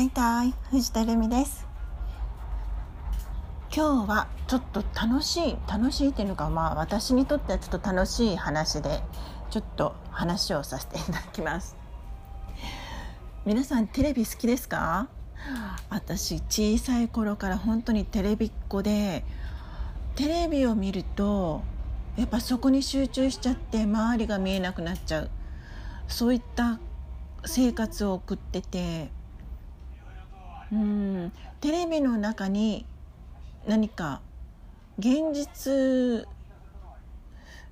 [0.00, 1.68] はいたい藤田留美です
[3.70, 9.02] 今日はちょっと楽しい楽しいっていうのかまあ私にとってはちょっと楽しい話で
[9.50, 11.76] ちょっと話をさせていただきます
[13.44, 15.10] 皆さんテレビ好きですか
[15.90, 19.22] 私小さい頃から本当にテレビっ子で
[20.14, 21.60] テレビを見ると
[22.16, 25.30] やっぱそこに集中しちゃって周りが見えなくなっちゃう
[26.08, 26.80] そういった
[27.44, 29.10] 生活を送ってて
[30.72, 31.32] うん。
[31.60, 32.86] テレビの中に
[33.66, 34.20] 何か
[34.98, 36.26] 現実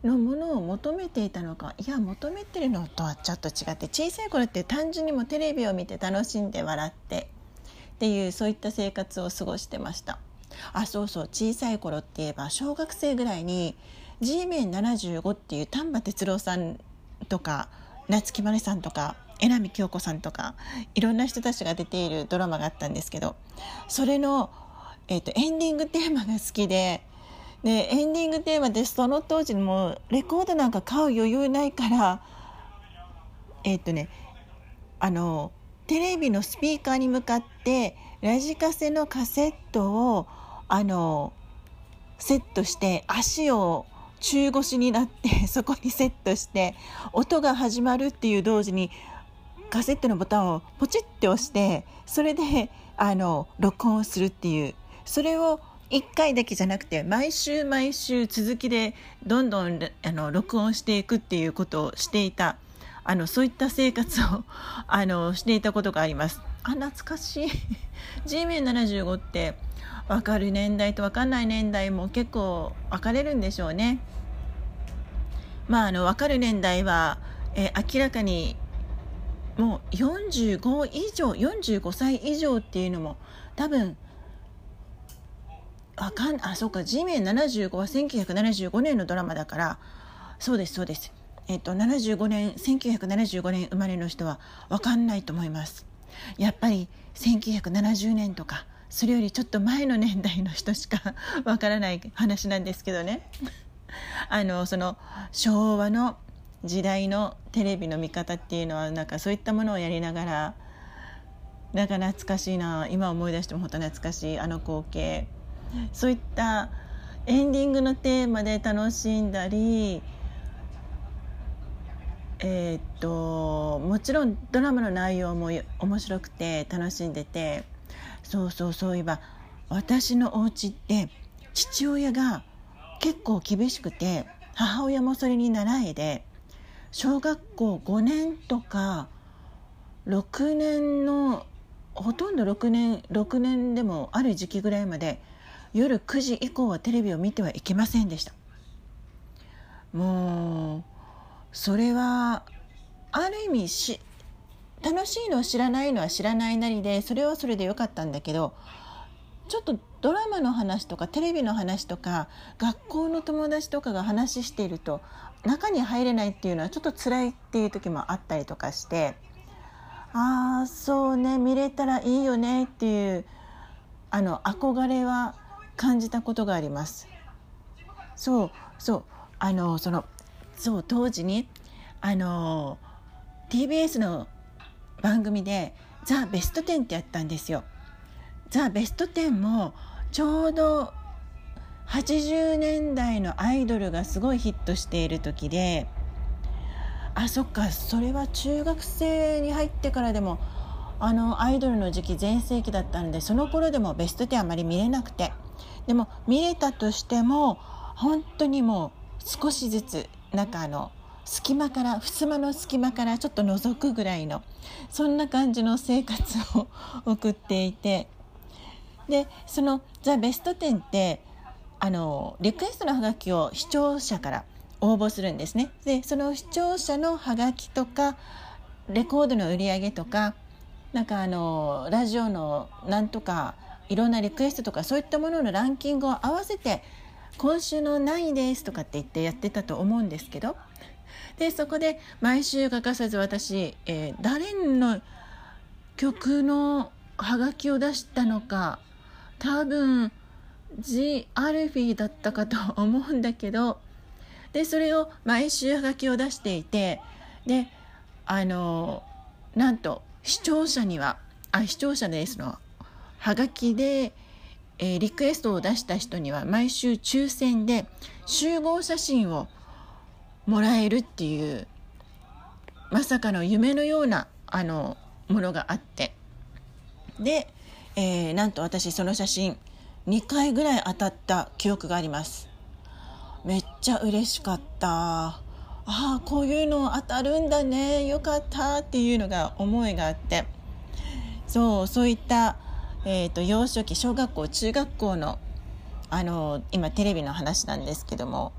[0.05, 7.29] のものを求めていたのかいや求めてるのとはちょっと違って小さい頃って単純にもテレビを見て楽しんで笑って
[7.95, 10.19] っていうそういった生活を過ごしてました。
[10.73, 13.77] あそうそう小さい頃って言えば小学生ぐらいに
[14.21, 16.79] G メン75っていう丹波哲郎さん
[17.29, 17.69] とか
[18.09, 20.55] 夏木マリさんとか榎並京子さんとか
[20.95, 23.37] いろんな人たちが出ているドラマがあったんですけど
[23.89, 24.51] それの、
[25.09, 27.03] えーと、エンディングテーマが好きで
[27.63, 32.23] でエンディングテーマでその当時もレコードなんか買う余裕ないから
[33.65, 34.09] えっ、ー、とね
[35.01, 35.53] あの
[35.87, 40.27] テレビのスピーカーに向かってラジカセのカセットを
[40.69, 41.33] あの
[42.19, 43.87] セットして足を
[44.21, 46.75] 中腰になって そこにセットして
[47.13, 48.91] 音が始まるっていう同時に
[49.69, 55.61] カセットのボタンをポチって押してそれであの録音するっていうそれを
[55.91, 58.95] 1回だけじゃなくて毎週毎週続きで
[59.27, 62.57] どんどんあの録音していくっていうことをしていた
[63.05, 64.45] あのそういった生活を
[64.87, 66.41] あのしていたことがあります。
[66.63, 67.49] あ懐かしい
[68.27, 69.55] G メン75って
[70.09, 73.99] 分かる年代と分かんない年代も結構分かれるんでしょうね。
[75.69, 77.19] まあ、あの分かる年代は、
[77.55, 78.57] えー、明らかに
[79.91, 83.17] 45以上45歳以上っていうのも
[83.57, 83.97] 多分
[85.97, 89.79] あかんあそうか G メン75は1975年のドラマだから
[90.39, 91.13] そうですそうです。
[91.49, 94.39] えっと、75年1975年生まれの人は
[94.69, 95.87] 分かんないと思います
[96.37, 103.31] やっぱり1970年とかそれよりちょっと前の年代の人しか 分からない話なんですけどね
[104.29, 104.99] あのその
[105.33, 106.19] 昭和の
[106.65, 110.55] 時代のテレビの見方っていうのはなんかそういったものをやりながら
[111.73, 112.89] なんか懐かしいな。
[112.89, 114.39] 今思い出しても本当懐かしい。
[114.39, 115.29] あの光景。
[115.93, 116.71] そういった
[117.27, 120.01] エンディングのテーマで楽しんだり
[122.39, 127.65] えー、っともちろんドラマの内容も面白くて楽しんでて。
[128.23, 129.21] そうそうそういえば
[129.71, 131.09] 私のお家って
[131.55, 132.43] 父親が
[133.01, 136.25] 結構厳しくて母親もそれに習いで
[136.91, 139.09] 小学校5年とか
[140.07, 141.47] 6年の
[141.95, 145.21] ほとんど6年6年でもある時期ぐらいまで
[145.75, 148.33] 夜9時以降はテレビを見てはいけませんでした。
[149.93, 150.83] もう
[151.53, 152.43] それは
[153.11, 154.01] ある意味し
[154.83, 158.55] 楽しいのを知らないのは知らないなりでそれはそれでよかったんだけど
[159.49, 162.29] ちょっとドラマの話とかテレビの話とか
[162.59, 165.01] 学校の友達とかが話していると
[165.45, 169.15] 中に入れないっていうのはちょっと辛いっていう時もあったりとかして
[170.13, 173.25] ああそうね見れたらいいよねっていう
[174.11, 175.35] あの憧れは
[175.77, 177.07] 感じたことがあります。
[178.17, 179.05] そうそう
[179.39, 180.05] あのその
[180.57, 181.49] そう当時に
[182.01, 182.79] あの
[183.51, 184.27] TBS の
[185.03, 187.65] 番組で「ザ・ベストテン」ってやったんですよ。
[188.51, 189.75] ザ・ベストテンも
[190.11, 190.93] ちょうど
[191.89, 195.87] 80年代のアイドルがすごいヒットしている時で
[197.15, 200.39] あそっかそれは中学生に入ってからでも
[201.01, 205.33] あのアイドルの時期全盛期だったのでその頃でもベスト10あまり見れなくて。
[205.89, 207.55] でも見れたとしても
[207.97, 210.93] 本当にもう少しずつなんかあの
[211.25, 214.43] 隙間から襖の隙間からちょっと覗くぐらいの
[214.91, 216.69] そんな感じの生活を
[217.11, 218.07] 送っていて。
[219.09, 221.23] でその「ザ・ベスト10」って
[221.81, 224.45] あのリクエストのハガキを視聴者から
[224.81, 225.71] 応募するんですね。
[225.85, 228.17] でその視聴者のハガキとか
[228.89, 230.35] レコードの売り上げとか
[230.93, 233.55] なんかあのラジオのなんとか
[233.89, 236.83] いろんなリクエストとかそういったもののランキングを合わせて
[237.37, 240.57] 今週の何位ですとかって言ってやってたと思うんですけど
[241.39, 245.01] でそこで毎週欠かさず私、えー、誰の
[245.97, 248.79] 曲のハガキを出したのか
[249.39, 250.11] 多分
[250.79, 253.79] G アルフィーだったかと思うんだけど
[254.53, 257.01] でそれを毎週ハガキを出していて
[257.47, 257.69] で
[258.27, 259.03] あの
[259.55, 261.19] なんと視聴者には
[261.53, 262.59] あ視聴者でその
[263.19, 264.13] はがきで、
[264.79, 267.87] えー、リクエストを出した人には毎週抽選で
[268.27, 269.49] 集合写真を
[270.47, 271.67] もらえるっていう
[272.91, 274.97] まさかの夢のようなあの
[275.29, 276.15] ものがあって。
[277.21, 277.49] で、
[277.97, 279.59] えー、なんと私その写真
[280.09, 282.49] 2回ぐらい当たった記憶があります。
[283.45, 284.89] めっちゃ嬉しかった。
[284.89, 285.43] あ
[285.85, 288.07] あこういうの当たるんだね。
[288.07, 290.47] よかったっていうのが思いがあって。
[291.47, 292.57] そうそういった、
[293.05, 295.39] えーと、幼少期小学校中学校の
[296.09, 298.53] あの今テレビの話なんですけども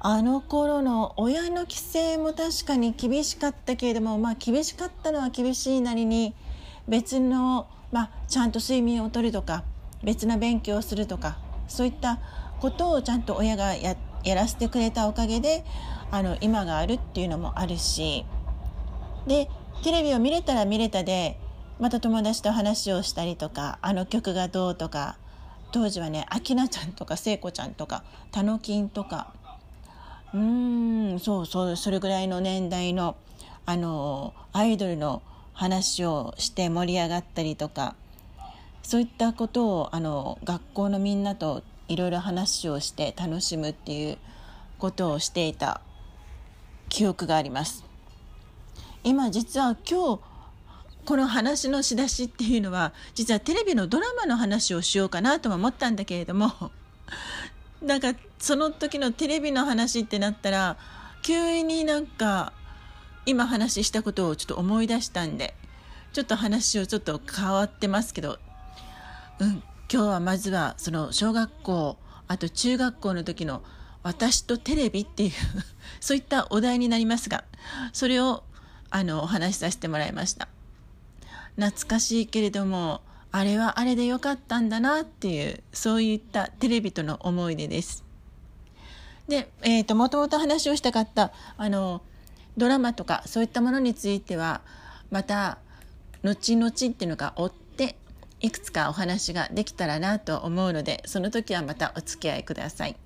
[0.00, 6.34] あの頃の親の規制も確かに厳しかったけれども、まあ、厳しかったのは厳しいなりに
[6.88, 9.62] 別の、まあ、ちゃんと睡眠をとるとか
[10.04, 12.18] 別な勉強をするとかそういった
[12.60, 15.64] ことをちゃんと親がやらせてくれたおかげで
[16.10, 18.24] あの今があるっていうのもあるし
[19.26, 19.48] で
[19.82, 21.38] テレビを見れたら見れたで
[21.80, 25.16] また友達と話をしたりとかあの曲がどうとか
[25.72, 29.34] 当時はね明菜ちゃんとか聖子ちゃんとかたのきんとか
[30.32, 33.16] うーんそうそうそれぐらいの年代の
[33.66, 35.22] あのアイドルの
[35.52, 37.96] 話をして盛り上がったりとか
[38.84, 44.18] そういったことをあの学校のみんなといろいろ話をして楽しむっていう
[44.78, 45.80] ことをしていた
[46.90, 47.82] 記憶があります。
[49.02, 50.20] 今実は今日
[51.06, 56.52] この話の仕出しっていうのは実はテレビのドラマの話をしようかなとも思ったんだけれども
[57.82, 60.76] なんかその時のテレビの話ってなったら
[61.22, 62.52] 急になんか
[63.26, 65.54] 今話したことをちょっと思い出したんで
[66.14, 68.38] ちょっと話をちょっと変わってますけど
[69.40, 71.96] うん、今日はまずはその小学校
[72.28, 73.62] あと中学校の時の
[74.02, 75.32] 私とテレビっていう
[76.00, 77.44] そういったお題になりますが
[77.92, 78.44] それを
[78.90, 80.48] あのお話しさせてもらいました。
[81.56, 83.00] 懐かしいけれども
[83.30, 88.04] あれはあれでよかったんだなっていうそういったテレビとの思い出です。
[89.28, 92.02] で、えーと、もともと話をしたかったあの
[92.56, 94.60] ドラマとかそういったものについては
[95.10, 95.58] また
[96.22, 97.63] 後々っていうのが追って
[98.40, 102.96] いくつかお話ができたらなと思うのでその時はまたお付き合いください。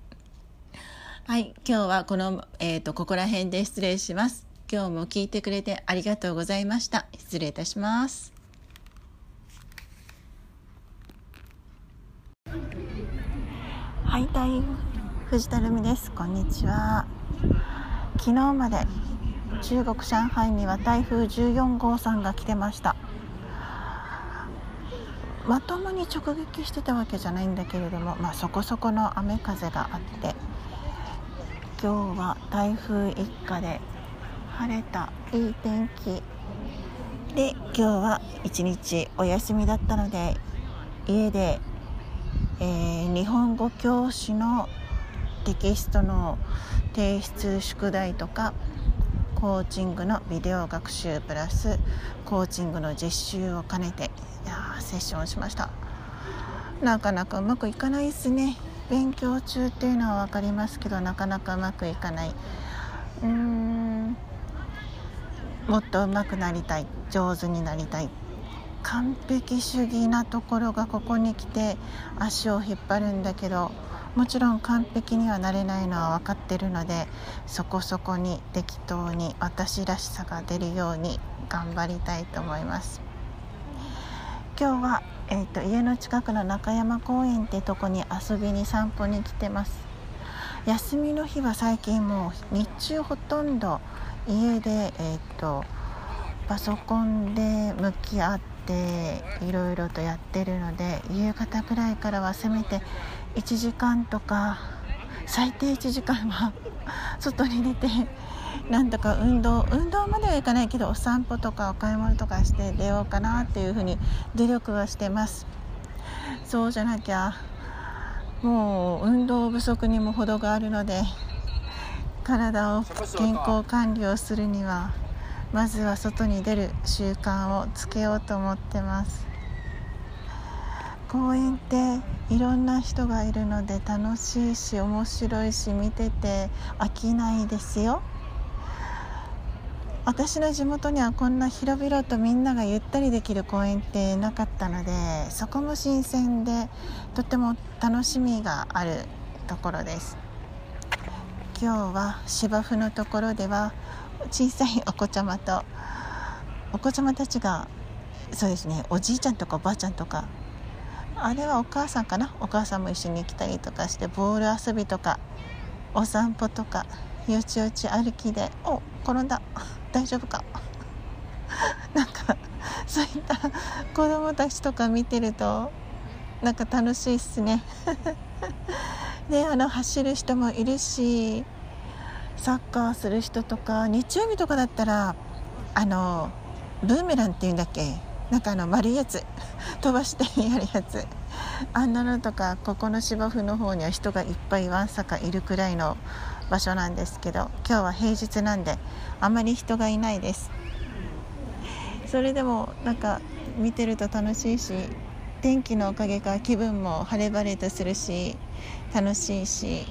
[1.25, 4.47] はい、今日はこの、えーと、ここら辺で失礼します。
[4.71, 7.05] 今日も聞いてくれてありがとうございました。
[7.17, 8.33] 失礼いたします。
[14.03, 14.61] はい、たい
[15.27, 16.11] 藤田留美です。
[16.11, 17.05] こんにちは。
[18.17, 18.77] 昨日まで
[19.61, 22.95] 中国上海には台風14号さんが来てました。
[25.49, 30.35] まともに直撃してたわけじゃないんだけれども、まあ、そこそこの雨風があって
[31.81, 33.81] 今日は台風一過で
[34.51, 36.21] 晴れたいい天気
[37.33, 40.35] で今日は一日お休みだったので
[41.07, 41.59] 家で、
[42.59, 44.69] えー、日本語教師の
[45.45, 46.37] テキストの
[46.93, 48.53] 提出宿題とか
[49.33, 51.79] コーチングのビデオ学習プラス
[52.25, 54.11] コーチングの実習を兼ねて
[54.81, 55.69] セッションしました。
[56.81, 58.57] なかなかうまくいかないですね。
[58.89, 62.29] 勉強中っていうのは分かりますけどなかなかうまくいかない。
[63.21, 64.17] うーん。
[65.67, 66.85] もっと上手くなりたい。
[67.11, 68.09] 上手になりたい。
[68.83, 71.77] 完璧主義なところがここに来て
[72.17, 73.71] 足を引っ張るんだけど
[74.15, 77.07] もちろん完璧にはなれないのは分かってるので
[77.45, 83.08] そこそこに適当に私らしさが出るように頑張りたいと思います。
[84.59, 89.71] 今日は、えーと、家の近くの中山公園ってとこに遊びに散歩に来てます。
[90.65, 93.79] 休みの日は最近もう日中ほとんど
[94.27, 95.63] 家で、えーと、
[96.49, 102.81] パソコンで向き合っていろいろとやってるので夕方ぐらいからはせめて
[103.35, 104.59] 1時間とか
[105.25, 106.51] 最低1時間は
[107.21, 107.87] 外に出て
[108.69, 113.97] なんとか運動運動まではいかないけどお散歩とかお買い物とかして出ようかなっていうふうに
[114.35, 115.45] 努力はしてます。
[116.45, 117.33] そうじゃなきゃ
[118.41, 121.01] もう運動不足にも程があるので
[122.23, 122.83] 体を
[123.17, 124.91] 健康管理をするには
[125.51, 129.27] まずは外に出る習慣をつけようと思ってます。
[131.09, 131.75] 公園って
[132.29, 138.03] いろんな人がいるので楽しいし面白いし見てて飽きないですよ。
[140.09, 144.91] 私の地元にはこんな広々とみんながゆったりできる公園ってなかったので
[145.29, 146.67] そこも新鮮で
[147.13, 149.05] とても楽しみがある
[149.45, 150.17] ところです。
[151.61, 153.71] 今日は芝生のところでは
[154.31, 155.63] 小さいお子ちゃまと
[156.73, 157.67] お子ちゃまたちが
[158.31, 160.27] そうですねおじいちゃんとかおばあちゃんとか
[161.17, 162.33] あれはお母さんかな？
[162.39, 165.19] お母さんも一緒に来たりとかしてボール遊びとか
[165.93, 166.87] お散歩とか
[167.27, 169.39] よちよち歩きで「お転んだ。
[169.91, 170.43] 大丈夫か?
[171.93, 172.35] 」なんか
[172.85, 173.49] そういった子
[174.07, 175.71] 供たちとか見てると
[176.41, 177.61] なんか楽しいっすね。
[179.29, 181.43] で あの走る人もいるし
[182.37, 185.15] サッカーする人とか日曜日とかだったら
[185.75, 186.29] あの
[186.83, 187.99] ブーメランっていうんだっけ？
[188.31, 189.23] なんかあの丸いやつ。
[189.81, 191.05] 飛ばしてやるやつ。
[191.73, 195.97] あんなのとかここの芝生の方には人がいっぱいわんさかいるくらいの
[196.49, 198.77] 場所なんですけど今日は平日なんで
[199.21, 200.49] あまり人がいないです。
[202.07, 203.21] それでもなんか
[203.57, 204.73] 見てると楽しいし
[205.41, 208.35] 天気のおかげか気分も晴れ晴れとするし
[208.93, 209.85] 楽しいし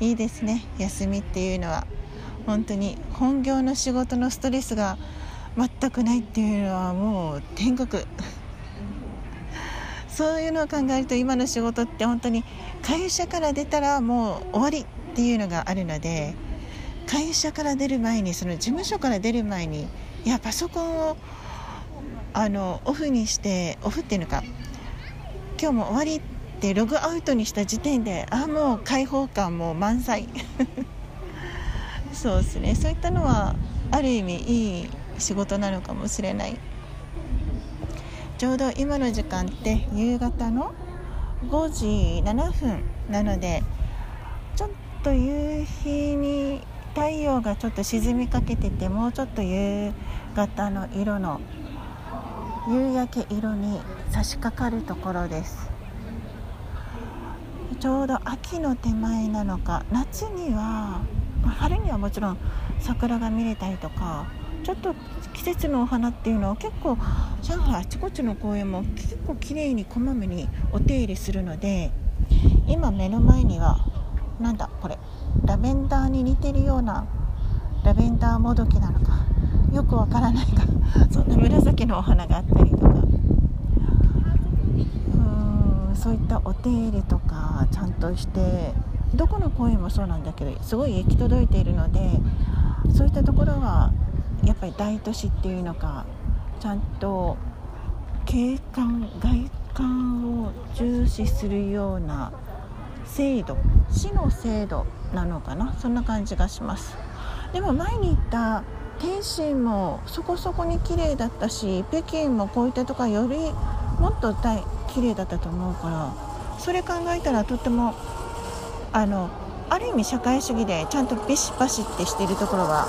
[0.00, 0.64] いいですね。
[0.78, 1.86] 休みっていうのは
[2.44, 4.98] 本当に本業の仕事のストレスが
[5.56, 8.04] 全くないっていうのはもう天国。
[10.08, 12.44] そういうのを考えると今の仕事って本当に
[12.82, 14.86] 会社から出たらもう終わり。
[15.12, 16.34] っていうのがあるので
[17.06, 19.86] 会社から出る前にその事務所から出る前に
[20.24, 21.16] いやパソコンを
[22.32, 24.42] あのオフにしてオフっていうのか
[25.60, 26.20] 今日も終わりっ
[26.60, 30.28] てログアウトにした時点でああもう開放感も満載。
[32.12, 32.74] そうですね。
[32.74, 33.54] そういったのは
[33.90, 36.56] ある意味いい仕事なのかもしれない。
[38.38, 40.72] ちょうど今の時間って夕方の
[41.48, 43.62] 5時7分なので
[44.56, 44.70] ちょっ
[45.02, 46.60] と夕日に
[46.94, 49.92] 太陽がちょっと沈みかけててもうちょっと夕
[50.36, 51.40] 方の色の
[52.70, 53.80] 夕焼け色に
[54.10, 55.70] 差し掛かるところです。
[57.80, 61.00] ちょうど秋の手前なのか夏には
[61.44, 62.38] 春にはもちろん
[62.78, 64.30] 桜が見れたりとか
[64.62, 64.94] ちょっと
[65.34, 66.96] 季節のお花っていうのは結構
[67.42, 71.90] 上海あちこちの公園も結構綺麗にこまめにお手入れするので
[72.68, 73.84] 今目の前には
[74.40, 74.98] なんだこれ。
[75.44, 77.06] ラベンダーに似てるような
[77.84, 79.12] ラベンダーもどきなのか。
[79.72, 80.62] よくわからないが
[81.10, 82.86] そんな紫のお花があったりとか。
[85.14, 88.74] うんそういったお手入れとかちゃんとして
[89.14, 92.00] どこの公園もそうなんだけどすごい行き届いているので
[92.92, 93.92] そういったところは
[94.44, 96.04] やっぱり大都市っていうのか
[96.60, 97.36] ちゃんと
[98.24, 102.32] 景観外観を重視するような
[103.14, 103.58] 制度
[103.90, 105.74] 市の制度なのかな？
[105.78, 106.96] そんな感じがします。
[107.52, 108.62] でも前に言った
[109.00, 113.36] 天津もそこそこに綺麗だったし北京もこういったとこより
[114.00, 114.64] もっと大
[114.94, 116.14] 綺麗だったと思うから
[116.58, 117.94] それ考えたらとっても
[118.92, 119.28] あの
[119.68, 122.86] ある意味社会主義でちゃんとビシバシってしているところは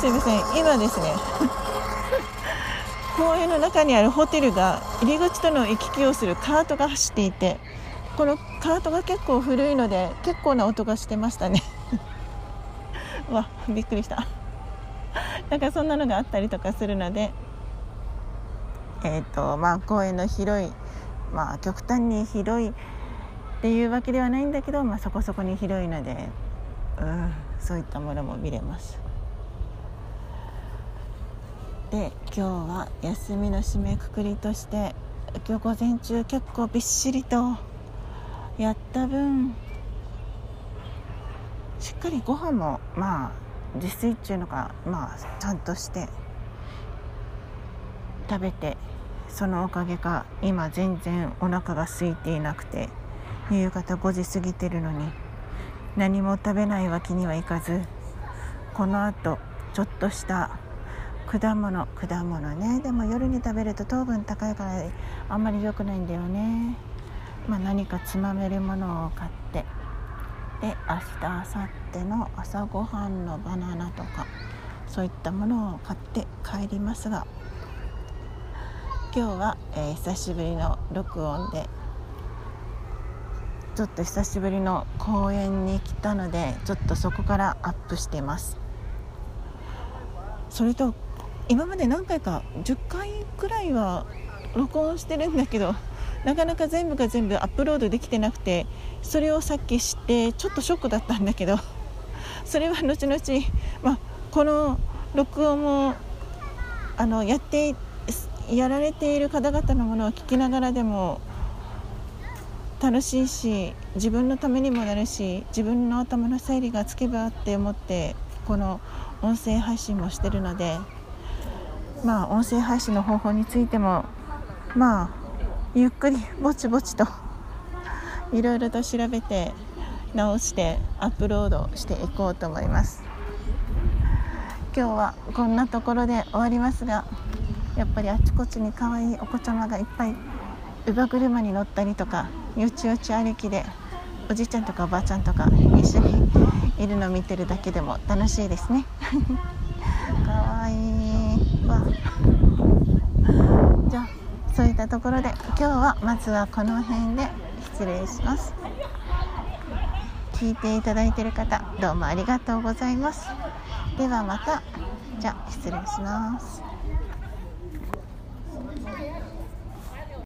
[0.00, 0.38] すいません。
[0.58, 1.12] 今ですね
[3.18, 7.58] 公園の中にあるホテルが入り口との行き来をするカートが走っていて
[8.16, 11.62] このカートが結構古いので結構な音がしてましたね。
[13.30, 14.26] わびっくりした。
[15.50, 17.32] なんかそんなのがあったりとかするので
[19.04, 20.72] えっ、ー、とまあ公園の広い
[21.32, 22.72] まあ極端に広いっ
[23.62, 26.28] ていうわけではないんだけど、まあ、そこそこに広いので、
[27.00, 29.07] うん、そういったものも見れます。
[31.90, 34.94] で今日は休みの締めくくりとして
[35.48, 37.56] 今日午前中結構びっしりと
[38.58, 39.54] やった分
[41.80, 43.32] しっかりご飯もまあ
[43.76, 46.10] 自炊っていうのがまあちゃんとして
[48.28, 48.76] 食べて
[49.30, 52.90] そのおかげか今全然お腹が空いていなくて
[53.50, 55.06] 夕方5時過ぎてるのに
[55.96, 57.80] 何も食べないわけにはいかず
[58.74, 59.38] このあと
[59.72, 60.58] ちょっとした
[61.30, 62.80] 果物果物ね。
[62.80, 64.82] でも夜に食べると糖分高いから
[65.28, 66.74] あんまり良くないんだよね。
[67.46, 69.64] まあ、何かつまめるものを買って。
[70.60, 74.26] で明日明後日の朝ごはんのバナナとか
[74.88, 77.26] そういったものを買って帰りますが
[79.14, 81.68] 今日は、えー、久しぶりの録音で
[83.76, 88.58] ちょっと久しぶりの公園に来たのでちょっとそこからアップしてます。
[90.50, 90.92] それと
[91.48, 94.06] 今まで何回か10回くらいは
[94.54, 95.74] 録音してるんだけど
[96.24, 98.66] なかなか全部が全部アップロードできてなくて
[99.02, 101.56] それをさっき知ってちょっとショックだったんだけど
[102.44, 103.18] それは後々、
[103.82, 103.98] まあ、
[104.30, 104.78] この
[105.14, 105.94] 録音も
[106.96, 107.74] あのやって
[108.50, 111.20] やられている方々のものを聞きながらでも
[112.80, 118.80] 楽しいし自分のためにもなるし自分の頭の整理がつけばって思ってこの
[119.20, 120.78] 音声配信もしてるので
[122.04, 124.04] まあ音声配信の方法についても
[124.74, 125.10] まあ
[125.74, 127.06] ゆっくりぼちぼちと
[128.32, 129.52] いろいろと調べて
[130.14, 133.02] 直してアップロードしていこうと思います。
[134.76, 137.04] 今日はこんなところで終わりますが
[137.76, 140.14] やっぱりあちこちに可愛いお子ちゃまがいっぱい
[140.84, 143.64] 乳母車に乗ったりとかよちよち歩きで
[144.30, 146.30] おじいちゃんとかおばあちゃんとか一緒に
[146.78, 148.84] いるの見てるだけでも楽しいですね
[150.24, 151.82] かわいいわ
[153.88, 154.08] じゃあ
[154.54, 157.28] そういったところで今日はまずはこの辺で
[157.74, 158.54] 失礼します。
[160.32, 163.28] 聞いていただいている方どうもありがとうございます。
[163.98, 164.62] ではまた
[165.20, 166.67] じゃあ失礼します。